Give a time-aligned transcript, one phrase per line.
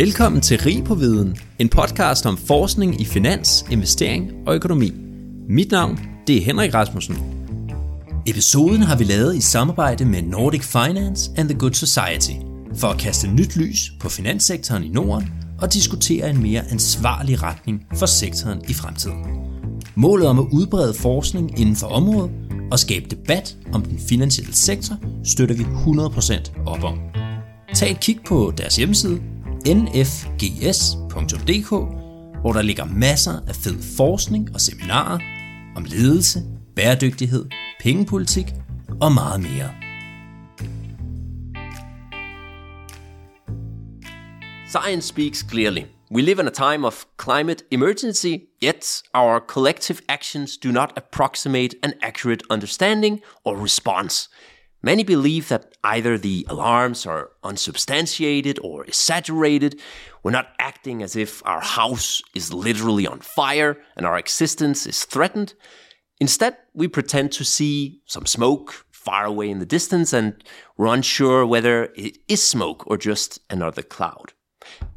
[0.00, 4.92] Velkommen til Rig på Viden, en podcast om forskning i finans, investering og økonomi.
[5.48, 7.16] Mit navn det er Henrik Rasmussen.
[8.26, 12.32] Episoden har vi lavet i samarbejde med Nordic Finance and the Good Society
[12.76, 15.28] for at kaste nyt lys på finanssektoren i Norden
[15.60, 19.24] og diskutere en mere ansvarlig retning for sektoren i fremtiden.
[19.94, 22.30] Målet om at udbrede forskning inden for området
[22.72, 26.98] og skabe debat om den finansielle sektor støtter vi 100% op om.
[27.74, 29.20] Tag et kig på deres hjemmeside
[29.66, 31.70] nfgs.dk,
[32.40, 35.18] hvor der ligger masser af fed forskning og seminarer
[35.76, 36.42] om ledelse,
[36.76, 37.46] bæredygtighed,
[37.80, 38.46] pengepolitik
[39.00, 39.70] og meget mere.
[44.68, 45.82] Science speaks clearly.
[46.12, 51.76] We live in a time of climate emergency, yet our collective actions do not approximate
[51.82, 54.28] an accurate understanding or response.
[54.82, 59.78] Many believe that either the alarms are unsubstantiated or exaggerated.
[60.22, 65.04] We're not acting as if our house is literally on fire and our existence is
[65.04, 65.52] threatened.
[66.18, 70.42] Instead, we pretend to see some smoke far away in the distance and
[70.76, 74.32] we're unsure whether it is smoke or just another cloud.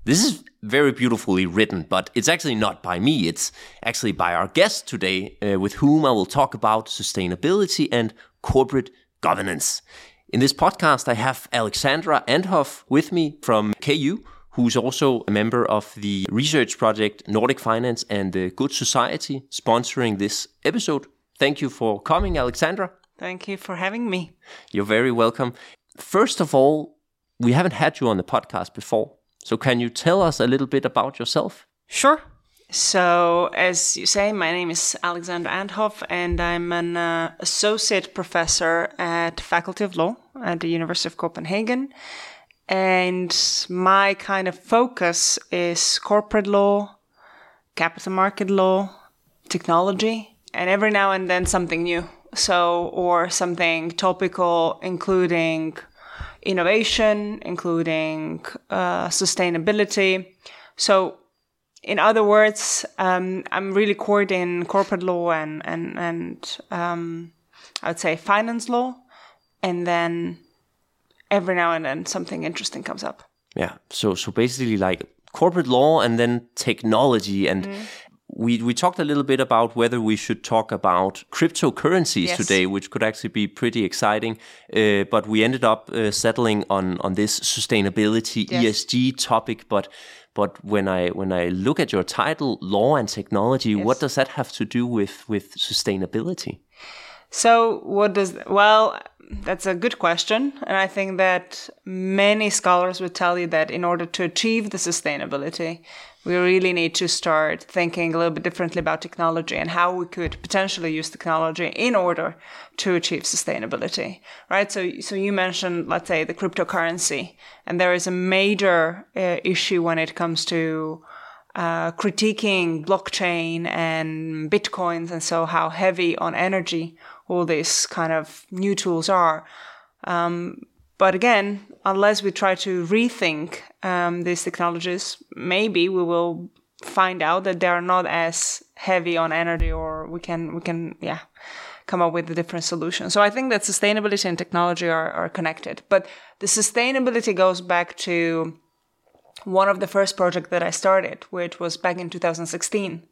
[0.06, 3.28] This is very beautifully written, but it's actually not by me.
[3.28, 3.52] It's
[3.84, 8.90] actually by our guest today, uh, with whom I will talk about sustainability and corporate
[9.24, 9.82] governance.
[10.28, 15.66] In this podcast, I have Alexandra Andhov with me from KU, who's also a member
[15.66, 21.08] of the research project Nordic Finance and the Good Society, sponsoring this episode.
[21.40, 22.92] Thank you for coming, Alexandra.
[23.18, 24.34] Thank you for having me.
[24.72, 25.54] You're very welcome.
[25.98, 26.98] First of all,
[27.40, 29.14] we haven't had you on the podcast before.
[29.46, 31.68] So, can you tell us a little bit about yourself?
[31.88, 32.22] Sure.
[32.74, 38.90] So, as you say, my name is Alexandra Andhov, and I'm an uh, associate professor
[38.98, 41.94] at Faculty of Law at the University of Copenhagen.
[42.68, 43.32] And
[43.70, 46.96] my kind of focus is corporate law,
[47.76, 48.90] capital market law,
[49.50, 52.10] technology, and every now and then something new.
[52.34, 55.78] So, or something topical, including
[56.42, 60.34] innovation, including uh, sustainability.
[60.76, 61.20] So,
[61.84, 67.32] in other words, um, I'm really core in corporate law and and and um,
[67.82, 68.96] I would say finance law,
[69.62, 70.38] and then
[71.30, 73.24] every now and then something interesting comes up.
[73.56, 73.74] Yeah.
[73.90, 77.68] So so basically like corporate law and then technology and.
[77.68, 77.86] Mm.
[78.36, 82.38] We, we talked a little bit about whether we should talk about cryptocurrencies yes.
[82.38, 84.40] today, which could actually be pretty exciting.
[84.76, 88.86] Uh, but we ended up uh, settling on on this sustainability yes.
[88.86, 89.70] ESG topic.
[89.70, 89.88] But
[90.34, 93.86] but when I when I look at your title, law and technology, yes.
[93.86, 96.60] what does that have to do with with sustainability?
[97.30, 99.00] So what does well
[99.42, 103.84] that's a good question and I think that many scholars would tell you that in
[103.84, 105.82] order to achieve the sustainability
[106.26, 110.06] we really need to start thinking a little bit differently about technology and how we
[110.06, 112.36] could potentially use technology in order
[112.78, 114.72] to achieve sustainability, right?
[114.72, 117.36] So, so you mentioned, let's say, the cryptocurrency,
[117.66, 121.04] and there is a major uh, issue when it comes to
[121.56, 126.98] uh, critiquing blockchain and bitcoins, and so how heavy on energy
[127.28, 129.46] all these kind of new tools are.
[130.06, 130.64] Um,
[130.98, 136.50] but again, unless we try to rethink um, these technologies, maybe we will
[136.82, 140.96] find out that they are not as heavy on energy, or we can we can
[141.02, 141.20] yeah
[141.86, 143.10] come up with a different solution.
[143.10, 145.82] So I think that sustainability and technology are, are connected.
[145.90, 146.08] But
[146.40, 148.58] the sustainability goes back to
[149.44, 153.04] one of the first projects that I started, which was back in 2016,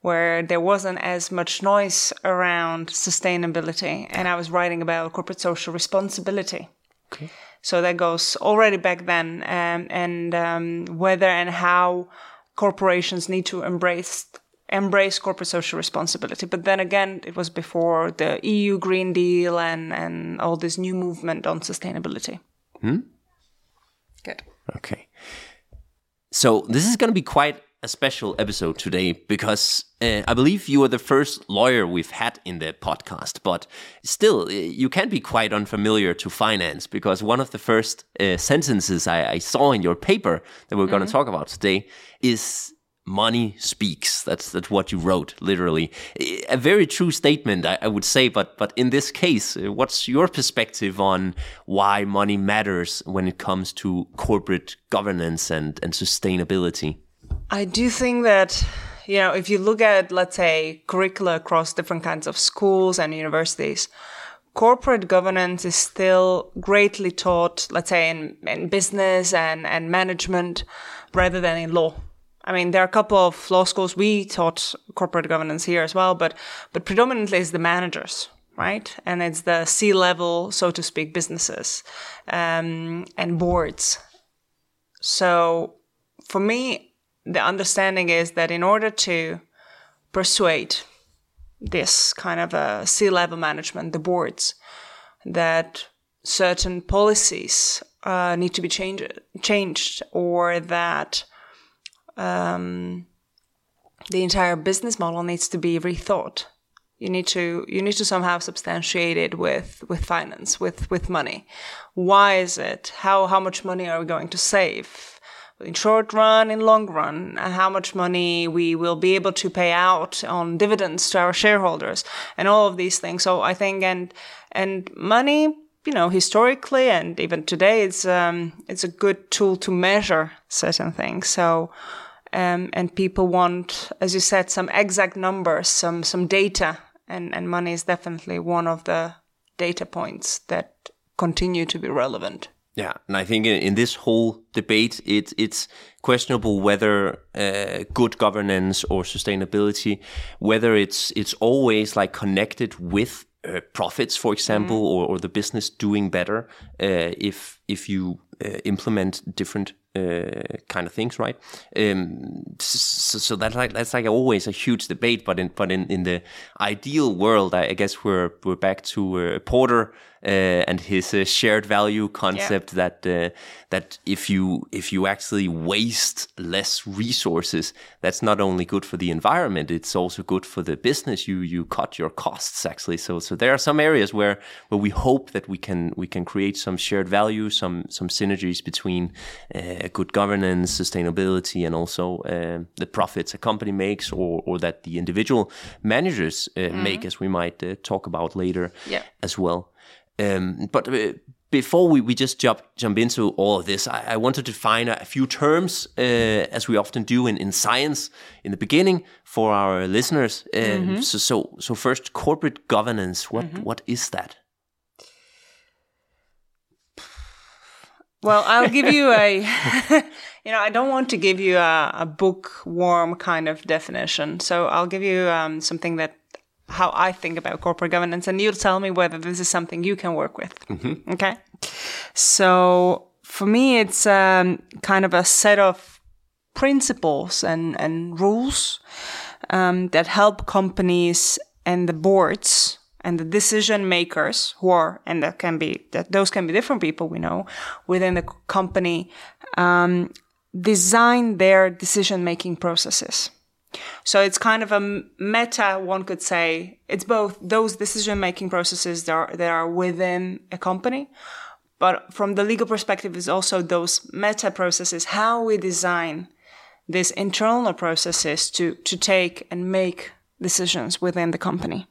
[0.00, 5.72] where there wasn't as much noise around sustainability, and I was writing about corporate social
[5.72, 6.68] responsibility.
[7.12, 7.30] Okay.
[7.62, 12.08] So that goes already back then, um, and um, whether and how
[12.56, 14.26] corporations need to embrace
[14.70, 16.46] embrace corporate social responsibility.
[16.46, 20.94] But then again, it was before the EU Green Deal and and all this new
[20.94, 22.40] movement on sustainability.
[22.80, 23.00] Hmm?
[24.24, 24.42] Good.
[24.76, 25.08] Okay.
[26.30, 30.68] So this is going to be quite a special episode today because uh, I believe
[30.68, 33.68] you are the first lawyer we've had in the podcast, but
[34.02, 38.36] still, uh, you can be quite unfamiliar to finance because one of the first uh,
[38.36, 40.90] sentences I, I, saw in your paper that we're mm -hmm.
[40.90, 41.86] going to talk about today
[42.20, 42.74] is
[43.06, 44.24] money speaks.
[44.24, 45.90] That's that's what you wrote, literally.
[46.48, 48.28] A very true statement, I, I would say.
[48.28, 51.34] But but in this case, uh, what's your perspective on
[51.66, 57.07] why money matters when it comes to corporate governance and and sustainability?
[57.50, 58.62] I do think that,
[59.06, 63.14] you know, if you look at, let's say, curricula across different kinds of schools and
[63.14, 63.88] universities,
[64.54, 70.64] corporate governance is still greatly taught, let's say, in, in business and, and management
[71.14, 71.94] rather than in law.
[72.44, 75.94] I mean, there are a couple of law schools we taught corporate governance here as
[75.94, 76.34] well, but
[76.72, 78.94] but predominantly it's the managers, right?
[79.04, 81.82] And it's the C level, so to speak, businesses
[82.28, 83.98] um, and boards.
[85.00, 85.74] So
[86.26, 86.87] for me,
[87.28, 89.40] the understanding is that in order to
[90.12, 90.76] persuade
[91.60, 94.54] this kind of a C level management, the boards,
[95.26, 95.86] that
[96.24, 101.24] certain policies uh, need to be changed, changed or that
[102.16, 103.06] um,
[104.10, 106.46] the entire business model needs to be rethought.
[106.98, 111.46] You need to you need to somehow substantiate it with with finance, with with money.
[111.94, 112.92] Why is it?
[112.96, 115.17] How how much money are we going to save?
[115.60, 119.50] In short run, in long run, and how much money we will be able to
[119.50, 122.04] pay out on dividends to our shareholders,
[122.36, 123.22] and all of these things.
[123.22, 124.14] So I think and
[124.52, 129.70] and money, you know, historically and even today, it's um, it's a good tool to
[129.70, 131.28] measure certain things.
[131.28, 131.70] So.
[132.30, 136.76] Um, and people want, as you said, some exact numbers, some some data,
[137.08, 139.14] and, and money is definitely one of the
[139.56, 142.48] data points that continue to be relevant.
[142.78, 145.66] Yeah, and I think in, in this whole debate, it, it's
[146.02, 149.98] questionable whether uh, good governance or sustainability,
[150.38, 154.90] whether it's it's always like connected with uh, profits, for example, mm.
[154.90, 156.48] or, or the business doing better
[156.80, 161.36] uh, if if you uh, implement different uh, kind of things, right?
[161.76, 165.24] Um, so, so that's like that's like always a huge debate.
[165.24, 166.22] But in but in, in the
[166.60, 169.92] ideal world, I, I guess we're we're back to uh, Porter
[170.24, 172.88] uh, and his uh, shared value concept yeah.
[172.88, 173.30] that uh,
[173.70, 179.10] that if you if you actually waste less resources, that's not only good for the
[179.10, 181.28] environment, it's also good for the business.
[181.28, 182.96] You you cut your costs actually.
[182.96, 186.24] So so there are some areas where where we hope that we can we can
[186.24, 189.12] create some shared value, some some synergies between
[189.54, 194.82] uh, good governance, sustainability, and also uh, the profits a company makes or or that
[194.82, 195.50] the individual
[195.82, 196.82] managers uh, mm-hmm.
[196.82, 199.02] make, as we might talk about later yeah.
[199.22, 199.70] as well.
[200.18, 201.12] Um, but uh,
[201.50, 204.88] before we, we just jump jump into all of this, I, I want to define
[204.88, 208.10] a, few terms, uh, as we often do in, in science,
[208.44, 210.44] in the beginning for our listeners.
[210.54, 211.00] Um, mm-hmm.
[211.00, 213.30] So, so, so first, corporate governance.
[213.30, 213.62] What mm-hmm.
[213.62, 214.36] what is that?
[218.22, 219.40] Well, I'll give you a,
[220.44, 224.40] you know, I don't want to give you a, a bookworm kind of definition.
[224.40, 226.17] So I'll give you um, something that
[226.68, 229.96] how I think about corporate governance, and you'll tell me whether this is something you
[229.96, 230.54] can work with.
[230.66, 231.12] Mm-hmm.
[231.12, 231.36] Okay.
[232.14, 236.00] So for me, it's um, kind of a set of
[236.54, 238.80] principles and, and rules
[239.50, 245.38] um, that help companies and the boards and the decision makers who are, and that
[245.38, 247.46] can be, that those can be different people we know
[247.86, 249.10] within the company,
[249.56, 250.10] um,
[250.60, 253.30] design their decision making processes.
[254.04, 256.78] So it's kind of a meta, one could say.
[256.88, 261.10] It's both those decision making processes that are, that are within a company,
[261.78, 266.28] but from the legal perspective, it's also those meta processes, how we design
[266.88, 271.86] these internal processes to, to take and make decisions within the company.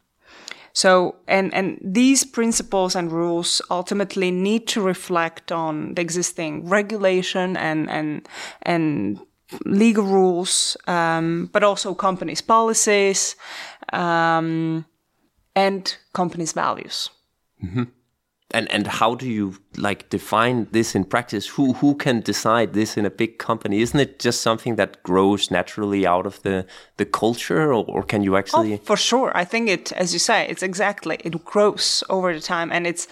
[0.74, 7.58] So, and, and these principles and rules ultimately need to reflect on the existing regulation
[7.58, 8.28] and, and,
[8.62, 9.20] and
[9.66, 13.36] legal rules, um, but also companies' policies
[13.94, 14.86] um,
[15.56, 17.10] and companies' values.
[17.64, 17.84] Mm-hmm.
[18.52, 21.48] And and how do you like define this in practice?
[21.48, 23.82] Who who can decide this in a big company?
[23.82, 28.24] Isn't it just something that grows naturally out of the the culture, or, or can
[28.24, 28.76] you actually?
[28.76, 32.40] Oh, for sure, I think it, as you say, it's exactly it grows over the
[32.40, 33.08] time, and it's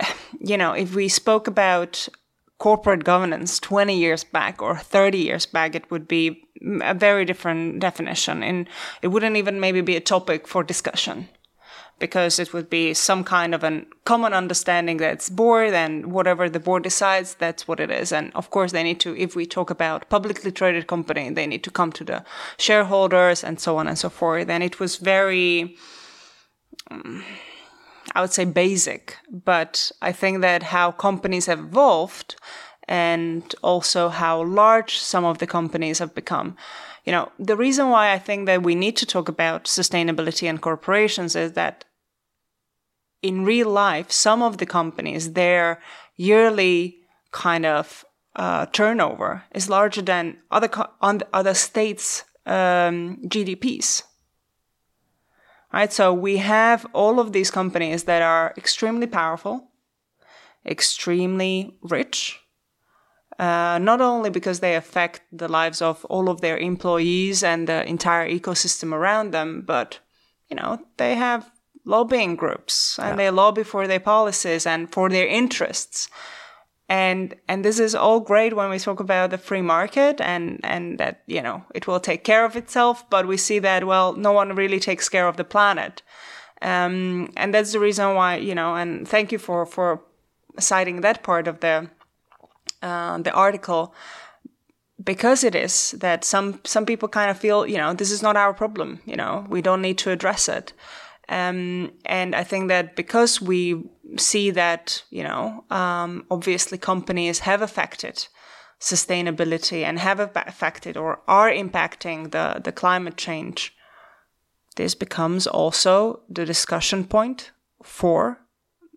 [0.40, 2.08] you know if we spoke about
[2.58, 6.42] corporate governance 20 years back or 30 years back, it would be
[6.82, 8.42] a very different definition.
[8.42, 8.68] And
[9.02, 11.28] it wouldn't even maybe be a topic for discussion
[11.98, 16.48] because it would be some kind of a common understanding that it's board and whatever
[16.48, 18.12] the board decides, that's what it is.
[18.12, 21.62] And of course, they need to, if we talk about publicly traded company, they need
[21.64, 22.24] to come to the
[22.58, 24.48] shareholders and so on and so forth.
[24.48, 25.76] And it was very,
[26.90, 27.24] um,
[28.12, 32.36] I would say basic, but I think that how companies have evolved
[32.86, 36.56] and also how large some of the companies have become.
[37.04, 40.60] You know, the reason why I think that we need to talk about sustainability and
[40.60, 41.84] corporations is that
[43.22, 45.80] in real life, some of the companies, their
[46.16, 46.98] yearly
[47.32, 48.04] kind of
[48.36, 54.02] uh, turnover is larger than other co- other states' um, GDPs
[55.74, 55.92] right?
[55.92, 59.70] So we have all of these companies that are extremely powerful,
[60.64, 62.38] extremely rich,
[63.40, 67.84] uh, not only because they affect the lives of all of their employees and the
[67.88, 69.98] entire ecosystem around them, but
[70.48, 71.50] you know they have
[71.84, 73.16] lobbying groups and yeah.
[73.16, 76.08] they lobby for their policies and for their interests
[76.88, 80.98] and and this is all great when we talk about the free market and and
[80.98, 84.32] that you know it will take care of itself but we see that well no
[84.32, 86.02] one really takes care of the planet.
[86.62, 90.02] Um, and that's the reason why you know and thank you for for
[90.58, 91.88] citing that part of the
[92.82, 93.94] uh, the article.
[95.02, 98.36] Because it is that some some people kind of feel you know this is not
[98.36, 100.72] our problem you know we don't need to address it
[101.28, 103.82] um, and I think that because we
[104.16, 108.26] see that, you know, um, obviously companies have affected
[108.80, 113.72] sustainability and have affected or are impacting the, the climate change,
[114.76, 117.52] this becomes also the discussion point
[117.82, 118.38] for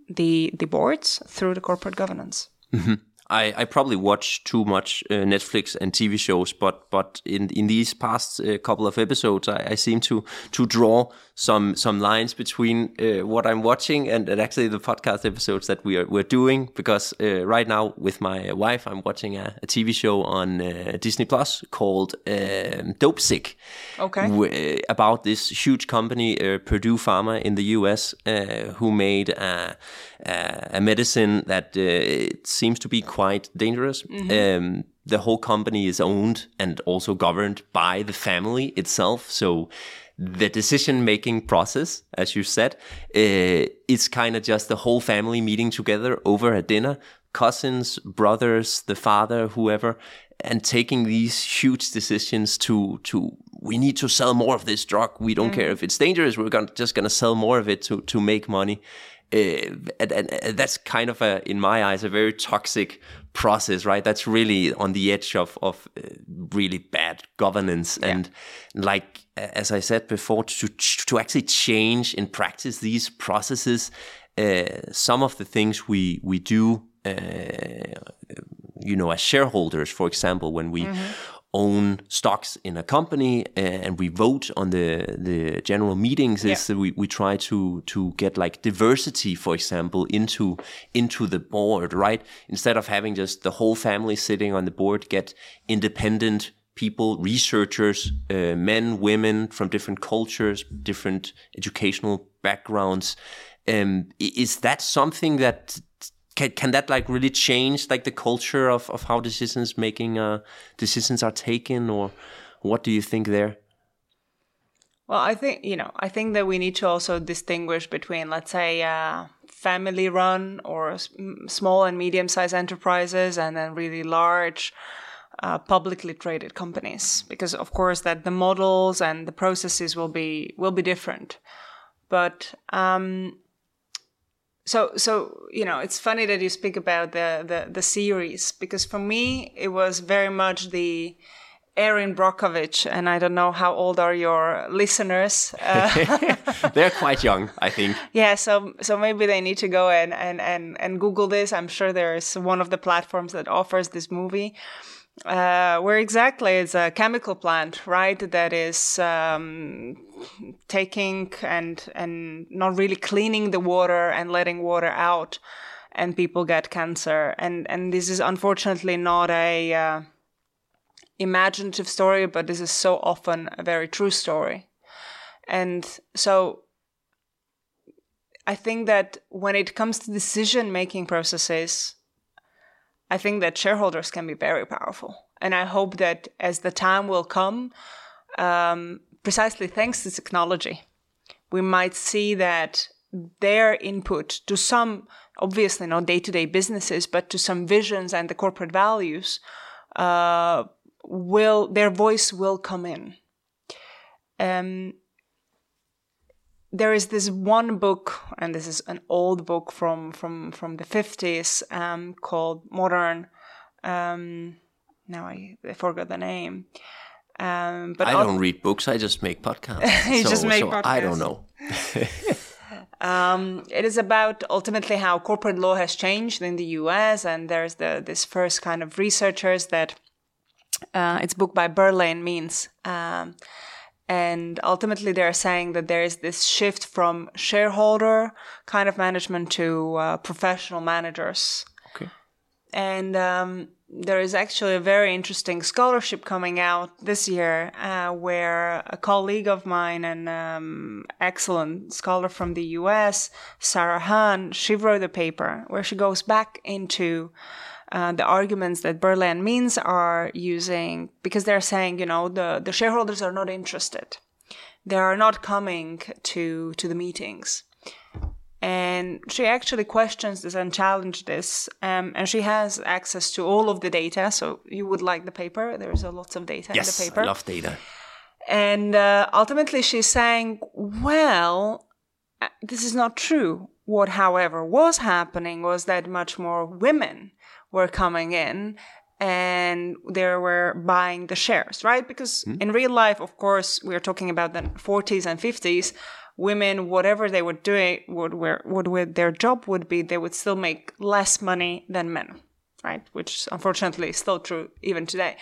[0.10, 2.50] the, the boards through the corporate governance.
[2.74, 2.96] Mm-hmm.
[3.30, 7.68] I, I probably watch too much uh, Netflix and TV shows, but but in in
[7.68, 12.34] these past uh, couple of episodes, I, I, seem to to draw some some lines
[12.34, 16.24] between uh, what I'm watching and, and, actually the podcast episodes that we are we're
[16.24, 16.70] doing.
[16.74, 20.98] Because uh, right now with my wife, I'm watching a, a TV show on uh,
[21.00, 23.54] Disney Plus called um, Dopesick.
[24.00, 24.28] Okay.
[24.28, 28.16] W- about this huge company, uh, Purdue Pharma in the U.S.,
[28.78, 29.78] who made a,
[30.26, 31.76] a medicine that
[32.44, 34.02] seems to be quite dangerous.
[34.02, 34.32] Mm-hmm.
[34.32, 39.30] Um, the whole company is owned and also governed by the family itself.
[39.30, 39.70] So
[40.18, 42.76] the decision making process, as you said,
[43.16, 46.98] uh, is kind of just the whole family meeting together over a dinner,
[47.34, 49.98] cousins, brothers, the father, whoever,
[50.40, 55.12] and taking these huge decisions to to we need to sell more of this drug.
[55.20, 55.56] We don't mm.
[55.56, 56.38] care if it's dangerous.
[56.38, 58.82] We're gonna, just going to sell more of it to to make money.
[59.34, 63.02] Uh, and, and, that's kind of a, in my eyes, a very toxic
[63.38, 64.04] process, right?
[64.04, 66.02] That's really on the edge of of uh,
[66.56, 68.10] really bad governance, yeah.
[68.10, 68.30] and
[68.74, 70.68] like as I said before, to
[71.06, 73.92] to actually change in practice these processes,
[74.38, 78.02] uh, some of the things we we do, uh,
[78.82, 83.98] you know, as shareholders, for example, when we mm-hmm own stocks in a company and
[83.98, 86.74] we vote on the the general meetings is yeah.
[86.76, 90.58] that we, we try to to get like diversity for example into
[90.94, 95.08] into the board right instead of having just the whole family sitting on the board
[95.10, 95.34] get
[95.70, 103.16] independent people researchers uh, men women from different cultures different educational backgrounds
[103.70, 105.80] um, is that something that
[106.38, 110.40] can, can that like really change like the culture of, of how decisions making uh,
[110.78, 112.12] decisions are taken or
[112.62, 113.58] what do you think there?
[115.08, 118.52] Well i think you know i think that we need to also distinguish between let's
[118.52, 120.98] say uh, family run or
[121.48, 124.74] small and medium sized enterprises and then really large
[125.44, 127.24] uh, publicly traded companies.
[127.30, 131.40] Because of course that the models and the processes will be will be different.
[132.10, 133.38] But um,
[134.68, 138.86] so so you know it's funny that you speak about the, the the series because
[138.86, 141.16] for me it was very much the
[141.78, 145.54] Erin Brockovich, and I don't know how old are your listeners.
[145.62, 146.36] Uh,
[146.74, 147.96] They're quite young, I think.
[148.14, 151.54] Yeah, so so maybe they need to go and, and, and, and Google this.
[151.54, 154.56] I'm sure there is one of the platforms that offers this movie
[155.26, 158.20] uh, where exactly it's a chemical plant, right?
[158.32, 159.98] That is um,
[160.68, 165.40] taking and and not really cleaning the water and letting water out,
[165.92, 167.36] and people get cancer.
[167.38, 170.02] And and this is unfortunately not a uh,
[171.20, 174.68] imaginative story, but this is so often a very true story.
[175.48, 176.64] And so
[178.46, 181.96] I think that when it comes to decision making processes,
[183.10, 185.16] I think that shareholders can be very powerful.
[185.42, 187.72] And I hope that as the time will come,
[188.38, 190.82] um, precisely thanks to technology,
[191.52, 192.88] we might see that
[193.40, 195.08] their input to some,
[195.40, 199.40] obviously not day to day businesses, but to some visions and the corporate values,
[199.96, 200.66] uh,
[201.04, 203.16] will, their voice will come in.
[204.40, 204.94] Um,
[206.78, 210.84] there is this one book, and this is an old book from from from the
[210.84, 213.28] fifties, um, called Modern.
[213.84, 214.58] Um,
[215.08, 216.66] now I, I forgot the name.
[217.40, 218.88] Um, but I don't read books.
[218.88, 220.10] I just make podcasts.
[220.10, 220.86] you so, just make so podcasts.
[220.86, 221.46] I don't know.
[223.02, 227.26] um, it is about ultimately how corporate law has changed in the U.S.
[227.26, 229.96] And there's the this first kind of researchers that
[230.94, 232.70] uh, it's book by Berle and Means.
[232.86, 233.36] Um,
[234.10, 238.32] And ultimately, they're saying that there is this shift from shareholder
[238.66, 241.66] kind of management to uh, professional managers.
[241.94, 242.10] Okay.
[242.72, 248.84] And um, there is actually a very interesting scholarship coming out this year uh, where
[248.88, 255.04] a colleague of mine, an um, excellent scholar from the US, Sarah Haan, she wrote
[255.04, 257.32] a paper where she goes back into
[257.92, 262.72] uh, the arguments that and Means are using because they're saying, you know, the, the
[262.72, 264.18] shareholders are not interested.
[264.86, 267.64] They are not coming to, to the meetings.
[268.62, 271.70] And she actually questions this and challenges this.
[271.82, 274.32] Um, and she has access to all of the data.
[274.32, 275.78] So you would like the paper.
[275.78, 277.22] There's a lots of data yes, in the paper.
[277.22, 277.78] I love data.
[278.48, 281.86] And uh, ultimately, she's saying, well,
[282.42, 283.70] uh, this is not true.
[283.86, 287.32] What, however, was happening was that much more women
[287.72, 288.78] were coming in
[289.20, 292.08] and they were buying the shares, right?
[292.08, 292.62] Because mm.
[292.62, 295.94] in real life, of course, we're talking about the 40s and 50s.
[296.38, 300.56] Women, whatever they were doing, would where would their job would be, they would still
[300.56, 302.42] make less money than men,
[302.84, 303.04] right?
[303.14, 305.38] Which unfortunately is still true even today.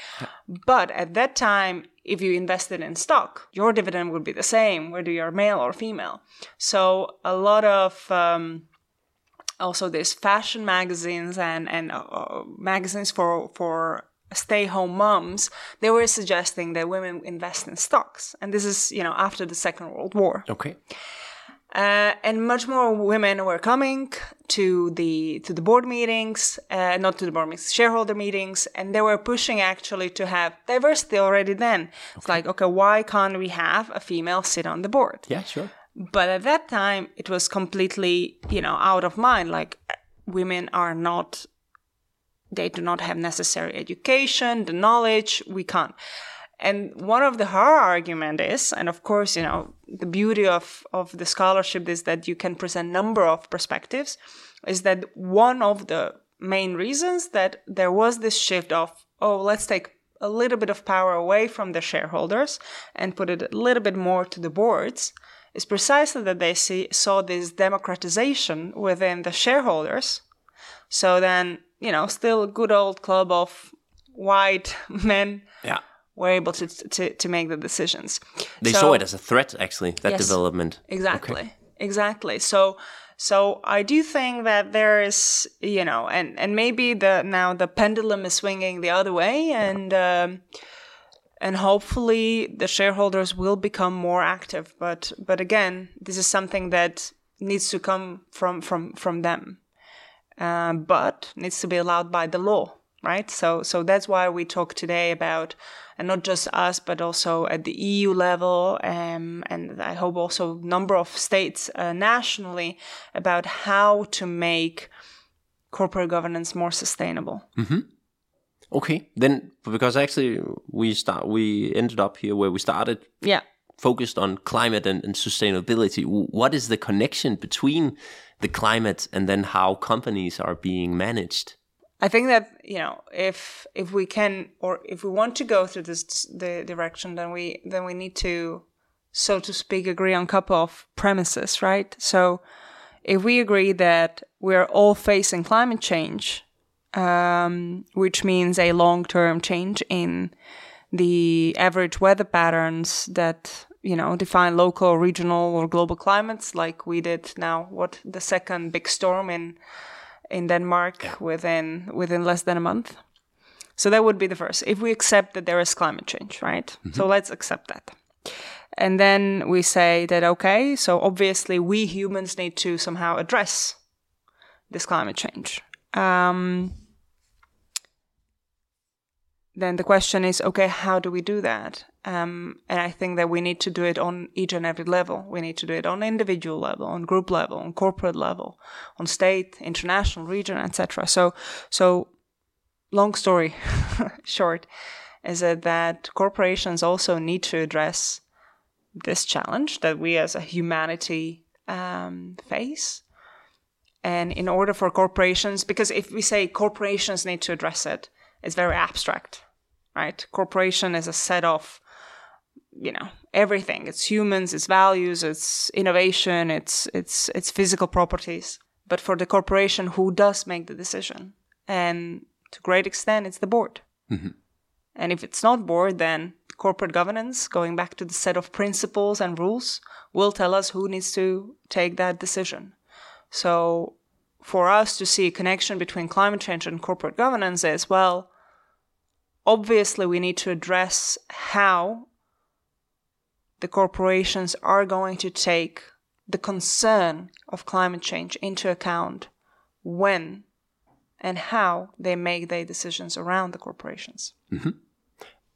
[0.65, 4.89] But at that time, if you invested in stock, your dividend would be the same,
[4.89, 6.21] whether you're male or female.
[6.57, 8.67] So a lot of um,
[9.59, 16.07] also these fashion magazines and and uh, magazines for for stay home moms they were
[16.07, 20.13] suggesting that women invest in stocks and this is you know after the second world
[20.15, 20.75] war okay
[21.75, 24.11] uh, and much more women were coming
[24.47, 28.95] to the to the board meetings, uh, not to the board meetings, shareholder meetings, and
[28.95, 31.53] they were pushing actually to have diversity already.
[31.53, 31.91] Then okay.
[32.15, 35.19] it's like, okay, why can't we have a female sit on the board?
[35.27, 35.69] Yeah, sure.
[35.95, 39.49] But at that time, it was completely, you know, out of mind.
[39.49, 39.79] Like
[40.25, 41.45] women are not,
[42.51, 45.41] they do not have necessary education, the knowledge.
[45.47, 45.95] We can't.
[46.59, 50.83] And one of the her argument is, and of course, you know, the beauty of,
[50.93, 54.17] of the scholarship is that you can present number of perspectives,
[54.67, 59.67] is that one of the main reasons that there was this shift of, oh, let's
[59.67, 62.57] take a little bit of power away from the shareholders
[62.95, 65.13] and put it a little bit more to the boards
[65.55, 70.21] is precisely that they see, saw this democratization within the shareholders.
[70.89, 73.71] So then, you know, still a good old club of
[74.13, 75.79] white men yeah.
[76.15, 78.19] were able to, to, to make the decisions.
[78.61, 80.79] They so, saw it as a threat, actually, that yes, development.
[80.89, 81.41] Exactly.
[81.41, 81.53] Okay.
[81.77, 82.39] Exactly.
[82.39, 82.77] So,
[83.17, 87.67] so I do think that there is, you know, and, and maybe the, now the
[87.67, 90.41] pendulum is swinging the other way and, um,
[91.41, 97.11] and hopefully the shareholders will become more active but but again this is something that
[97.39, 99.59] needs to come from from from them.
[100.37, 103.29] Uh, but needs to be allowed by the law right?
[103.29, 105.55] So so that's why we talk today about
[105.97, 110.55] and not just us but also at the eu level um, and i hope also
[110.55, 112.77] number of states uh, nationally
[113.13, 114.89] about how to make
[115.75, 117.43] corporate governance more sustainable.
[117.57, 117.79] Mm-hmm.
[118.75, 123.05] Okay, then because actually we start we ended up here where we started.
[123.21, 123.41] Yeah.
[123.77, 126.05] Focused on climate and, and sustainability.
[126.05, 127.97] What is the connection between
[128.41, 131.55] the climate and then how companies are being managed?
[132.01, 135.65] I think that you know if if we can or if we want to go
[135.65, 138.63] through this the direction, then we then we need to,
[139.11, 141.95] so to speak, agree on a couple of premises, right?
[141.97, 142.41] So
[143.03, 146.44] if we agree that we're all facing climate change,
[146.95, 150.31] um, which means a long term change in
[150.91, 157.01] the average weather patterns that you know define local, regional, or global climates, like we
[157.01, 157.67] did now.
[157.69, 159.57] What the second big storm in
[160.31, 161.15] in Denmark yeah.
[161.19, 162.95] within within less than a month.
[163.75, 164.63] So that would be the first.
[164.65, 166.67] If we accept that there is climate change, right?
[166.67, 166.93] Mm-hmm.
[166.93, 167.91] So let's accept that.
[168.77, 173.75] And then we say that okay, so obviously we humans need to somehow address
[174.71, 175.61] this climate change.
[175.93, 176.73] Um,
[179.55, 181.85] then the question is, okay, how do we do that?
[182.03, 185.25] Um, and I think that we need to do it on each and every level.
[185.27, 188.59] We need to do it on individual level, on group level, on corporate level,
[188.97, 191.07] on state, international, region, etc.
[191.07, 191.33] So,
[191.69, 192.09] so
[192.91, 193.55] long story
[194.23, 194.67] short,
[195.23, 198.21] is that, corporations also need to address
[198.93, 203.01] this challenge that we as a humanity um, face.
[204.03, 208.09] And in order for corporations, because if we say corporations need to address it,
[208.43, 209.44] it's very abstract
[209.95, 210.25] right?
[210.31, 211.79] Corporation is a set of,
[212.71, 213.87] you know, everything.
[213.87, 218.59] It's humans, it's values, it's innovation, it's it's it's physical properties.
[218.87, 221.33] But for the corporation, who does make the decision?
[221.67, 223.81] And to great extent, it's the board.
[224.11, 224.29] Mm-hmm.
[224.95, 229.19] And if it's not board, then corporate governance, going back to the set of principles
[229.19, 229.81] and rules,
[230.13, 232.73] will tell us who needs to take that decision.
[233.29, 233.95] So,
[234.43, 238.29] for us to see a connection between climate change and corporate governance is well,
[239.45, 242.07] obviously, we need to address how
[243.59, 245.81] the corporations are going to take
[246.27, 249.27] the concern of climate change into account
[249.83, 250.43] when
[251.19, 254.33] and how they make their decisions around the corporations.
[254.51, 254.71] Mm-hmm.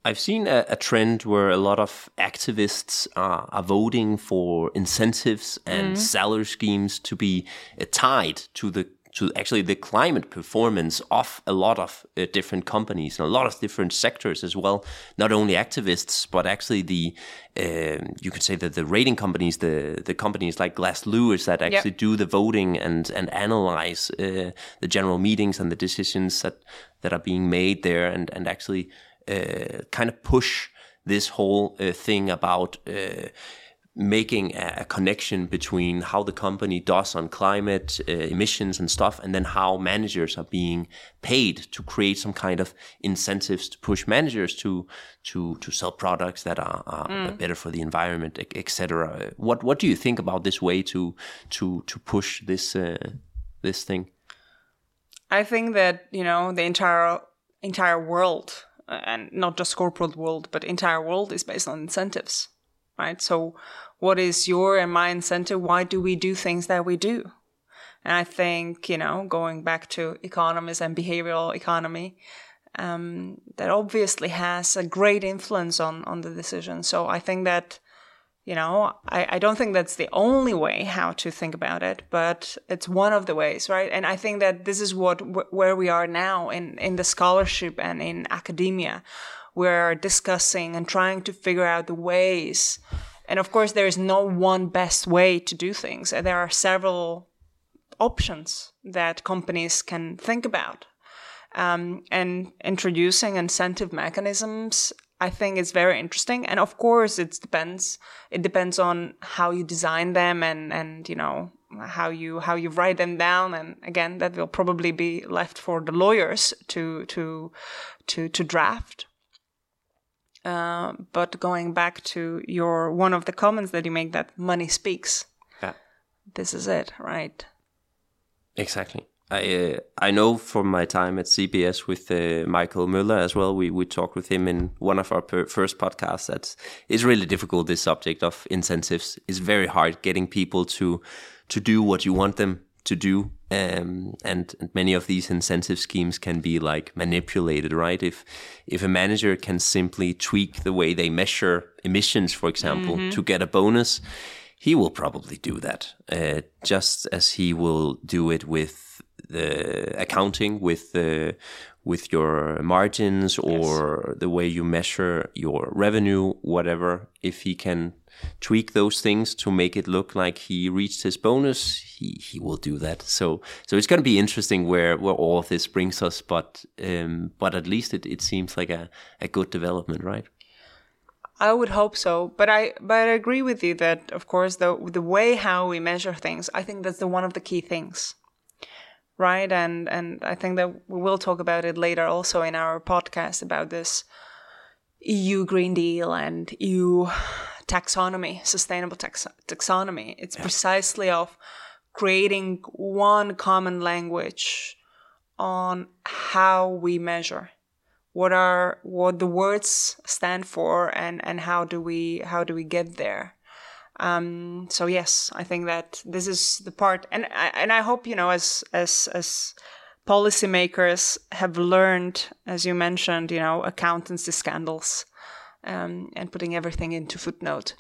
[0.06, 5.60] I've seen a, a, trend where a lot of activists are, are voting for incentives
[5.65, 5.99] and mm.
[5.99, 7.45] salary schemes to be
[7.80, 12.65] uh, tied to the to actually the climate performance of a lot of uh, different
[12.65, 14.85] companies and a lot of different sectors as well.
[15.17, 17.15] Not only activists, but actually the
[17.57, 21.61] uh, you could say that the rating companies, the the companies like Glass Lewis that
[21.61, 21.97] actually yep.
[21.97, 26.57] do the voting and and analyze uh, the general meetings and the decisions that
[27.01, 28.89] that are being made there, and and actually
[29.27, 30.69] uh, kind of push
[31.05, 33.29] this whole uh, thing about uh,
[33.95, 39.36] making a, connection between how the company does on climate uh, emissions and stuff and
[39.36, 40.88] then how managers are being
[41.21, 44.88] paid to create some kind of incentives to push managers to
[45.23, 47.38] to to sell products that are, are mm.
[47.38, 51.15] better for the environment etc what what do you think about this way to
[51.49, 52.95] to to push this uh,
[53.62, 54.10] this thing?
[55.30, 57.19] I think that you know the entire
[57.62, 62.47] entire world uh, and not just corporate world but entire world is based on incentives
[62.99, 63.55] right so
[63.99, 65.62] what is your and my incentive?
[65.62, 67.31] Why do we do things that we do?
[68.03, 72.17] And I think, you know, going back to economists and behavioral economy,
[72.77, 76.81] um, that obviously has a great influence on, on the decision.
[76.83, 77.79] So I think that,
[78.45, 82.03] you know, I, I don't think that's the only way how to think about it,
[82.09, 83.91] but it's one of the ways, right?
[83.91, 87.75] And I think that this is what, where we are now in, in the scholarship
[87.79, 89.03] and in academia.
[89.59, 92.79] We're discussing and trying to figure out the ways
[93.29, 96.09] and of course, there is no one best way to do things.
[96.09, 97.29] There are several
[97.99, 100.87] options that companies can think about.
[101.53, 106.45] Um, and introducing incentive mechanisms, I think is very interesting.
[106.47, 107.99] And of course, it depends.
[108.31, 112.69] It depends on how you design them and, and, you know, how you, how you
[112.69, 113.53] write them down.
[113.53, 117.51] And again, that will probably be left for the lawyers to, to,
[118.07, 119.05] to, to draft.
[120.45, 124.67] Uh, but going back to your one of the comments that you make that money
[124.67, 125.25] speaks.
[125.62, 125.73] Yeah.
[126.34, 127.45] This is it, right?
[128.56, 129.06] Exactly.
[129.32, 133.56] I uh, I know from my time at CBS with uh, Michael Müller as well.
[133.56, 136.28] We we talked with him in one of our per- first podcasts.
[136.28, 136.56] That
[136.88, 137.67] it's really difficult.
[137.67, 141.02] This subject of incentives is very hard getting people to
[141.49, 145.79] to do what you want them to do um, and, and, many of these incentive
[145.79, 148.01] schemes can be like manipulated, right?
[148.01, 148.23] If
[148.67, 153.09] if a manager can simply tweak the way they measure emissions, for example, mm-hmm.
[153.09, 154.01] to get a bonus,
[154.59, 160.59] he will probably do that, uh, just as he will do it with the accounting,
[160.59, 161.35] with the
[161.83, 164.17] with your margins or yes.
[164.19, 167.09] the way you measure your revenue, whatever.
[167.23, 167.93] If he can
[168.39, 172.58] tweak those things to make it look like he reached his bonus, he, he will
[172.58, 173.01] do that.
[173.01, 176.21] So so it's going to be interesting where, where all of this brings us.
[176.21, 178.89] But um, but at least it, it seems like a,
[179.21, 180.25] a good development, right?
[181.39, 184.77] I would hope so, but I but I agree with you that of course the
[184.91, 188.15] the way how we measure things, I think that's the one of the key things,
[189.17, 189.49] right?
[189.49, 193.41] And and I think that we will talk about it later also in our podcast
[193.41, 194.03] about this
[195.01, 197.05] EU Green Deal and EU
[197.67, 200.15] taxonomy, sustainable tax- taxonomy.
[200.17, 200.41] It's yeah.
[200.41, 201.38] precisely of
[201.93, 204.77] creating one common language
[205.38, 207.49] on how we measure
[208.13, 212.63] what are what the words stand for and and how do we how do we
[212.63, 213.35] get there
[213.99, 218.07] um, so yes i think that this is the part and I, and i hope
[218.07, 219.53] you know as as as
[220.09, 222.17] policymakers have learned
[222.47, 225.05] as you mentioned you know accountancy scandals
[225.63, 227.75] um, and putting everything into footnote.